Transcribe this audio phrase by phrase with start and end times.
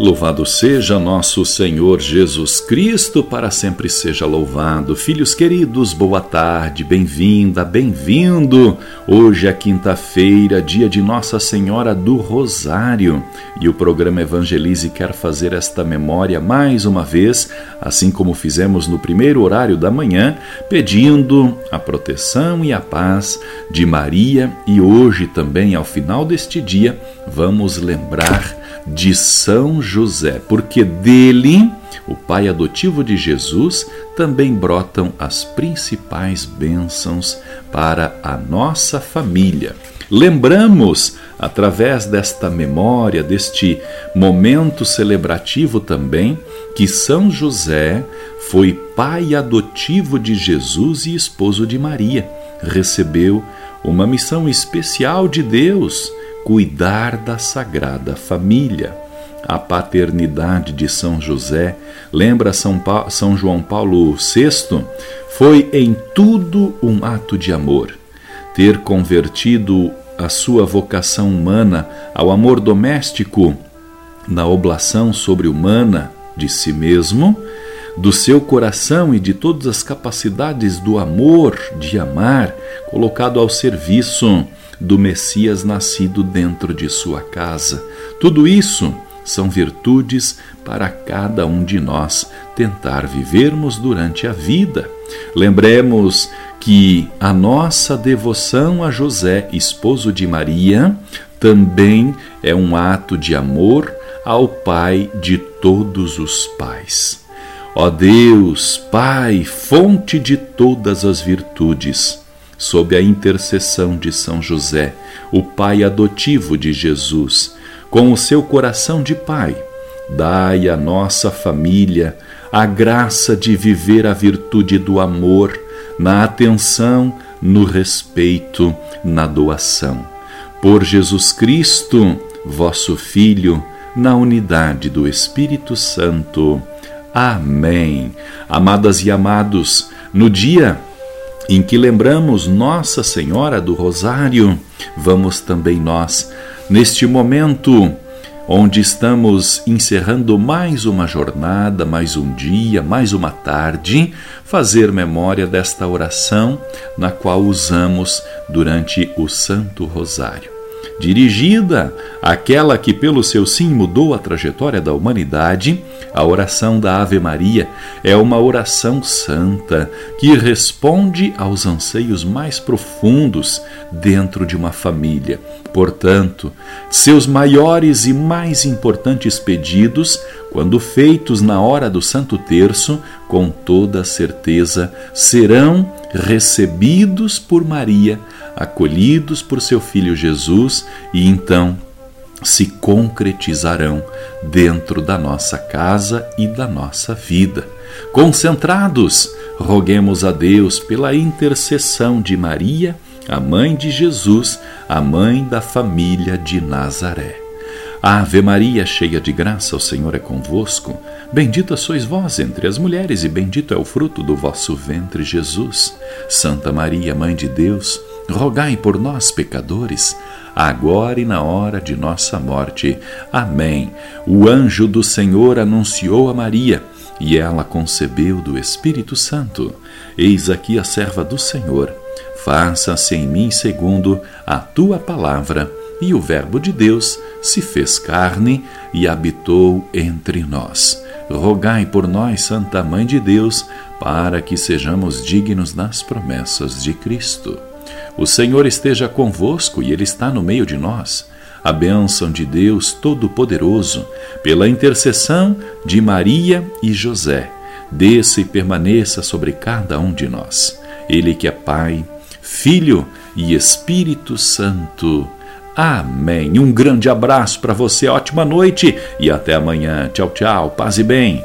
[0.00, 4.94] Louvado seja nosso Senhor Jesus Cristo, para sempre seja louvado.
[4.94, 8.78] Filhos queridos, boa tarde, bem-vinda, bem-vindo.
[9.08, 13.24] Hoje é quinta-feira, dia de Nossa Senhora do Rosário,
[13.60, 19.00] e o programa Evangelize quer fazer esta memória mais uma vez, assim como fizemos no
[19.00, 20.38] primeiro horário da manhã,
[20.70, 23.36] pedindo a proteção e a paz
[23.68, 26.96] de Maria, e hoje também, ao final deste dia,
[27.26, 31.70] vamos lembrar de São José, porque dele,
[32.06, 37.38] o pai adotivo de Jesus, também brotam as principais bênçãos
[37.70, 39.74] para a nossa família.
[40.10, 43.78] Lembramos, através desta memória, deste
[44.14, 46.38] momento celebrativo também,
[46.74, 48.02] que São José
[48.50, 52.26] foi pai adotivo de Jesus e esposo de Maria.
[52.62, 53.44] Recebeu
[53.84, 56.10] uma missão especial de Deus
[56.48, 58.96] cuidar da Sagrada Família.
[59.46, 61.76] A paternidade de São José,
[62.10, 64.82] lembra São, pa São João Paulo VI,
[65.36, 67.98] foi em tudo um ato de amor.
[68.54, 73.54] Ter convertido a sua vocação humana ao amor doméstico
[74.26, 77.36] na oblação sobre-humana de si mesmo,
[77.94, 82.54] do seu coração e de todas as capacidades do amor de amar,
[82.90, 84.46] colocado ao serviço
[84.80, 87.84] do Messias nascido dentro de sua casa.
[88.20, 94.88] Tudo isso são virtudes para cada um de nós tentar vivermos durante a vida.
[95.34, 100.96] Lembremos que a nossa devoção a José, esposo de Maria,
[101.38, 107.24] também é um ato de amor ao Pai de todos os pais.
[107.74, 112.20] Ó Deus, Pai, fonte de todas as virtudes,
[112.58, 114.94] sob a intercessão de São José,
[115.32, 117.56] o pai adotivo de Jesus,
[117.88, 119.56] com o seu coração de pai,
[120.10, 122.18] dai à nossa família
[122.50, 125.58] a graça de viver a virtude do amor,
[125.98, 128.74] na atenção, no respeito,
[129.04, 130.06] na doação.
[130.60, 133.62] Por Jesus Cristo, vosso Filho,
[133.94, 136.60] na unidade do Espírito Santo.
[137.14, 138.12] Amém.
[138.48, 140.80] Amadas e amados, no dia
[141.48, 144.58] em que lembramos Nossa Senhora do Rosário,
[144.96, 146.30] vamos também nós,
[146.68, 147.90] neste momento
[148.46, 154.12] onde estamos encerrando mais uma jornada, mais um dia, mais uma tarde,
[154.44, 156.60] fazer memória desta oração
[156.96, 160.57] na qual usamos durante o Santo Rosário
[160.98, 165.82] dirigida àquela que pelo seu sim mudou a trajetória da humanidade,
[166.12, 167.68] a oração da Ave Maria
[168.02, 175.38] é uma oração santa que responde aos anseios mais profundos dentro de uma família.
[175.72, 176.50] Portanto,
[176.90, 180.18] seus maiores e mais importantes pedidos,
[180.50, 188.18] quando feitos na hora do Santo Terço, com toda certeza serão recebidos por Maria
[188.58, 191.78] acolhidos por seu Filho Jesus e então
[192.42, 194.02] se concretizarão
[194.42, 197.66] dentro da nossa casa e da nossa vida.
[198.12, 202.96] Concentrados, roguemos a Deus pela intercessão de Maria,
[203.28, 204.58] a mãe de Jesus,
[204.88, 207.48] a mãe da família de Nazaré.
[208.00, 210.96] Ave Maria, cheia de graça, o Senhor é convosco.
[211.32, 215.96] Bendita sois vós entre as mulheres, e bendito é o fruto do vosso ventre, Jesus.
[216.28, 220.16] Santa Maria, Mãe de Deus, rogai por nós, pecadores,
[220.54, 222.98] agora e na hora de nossa morte.
[223.32, 223.92] Amém.
[224.26, 226.82] O anjo do Senhor anunciou a Maria,
[227.20, 229.74] e ela concebeu do Espírito Santo.
[230.16, 231.92] Eis aqui a serva do Senhor.
[232.44, 235.70] Faça-se em mim segundo a tua palavra.
[236.00, 238.64] E o Verbo de Deus se fez carne
[238.94, 241.02] e habitou entre nós.
[241.28, 243.66] Rogai por nós, Santa Mãe de Deus,
[244.00, 247.58] para que sejamos dignos das promessas de Cristo.
[248.16, 251.28] O Senhor esteja convosco e Ele está no meio de nós.
[251.62, 254.06] A bênção de Deus Todo-Poderoso,
[254.42, 257.50] pela intercessão de Maria e José,
[257.90, 260.80] desça e permaneça sobre cada um de nós.
[261.08, 262.04] Ele que é Pai,
[262.40, 263.06] Filho
[263.36, 265.28] e Espírito Santo.
[265.76, 266.58] Amém.
[266.58, 270.10] Um grande abraço para você, ótima noite e até amanhã.
[270.12, 270.70] Tchau, tchau.
[270.70, 271.44] Paz e bem.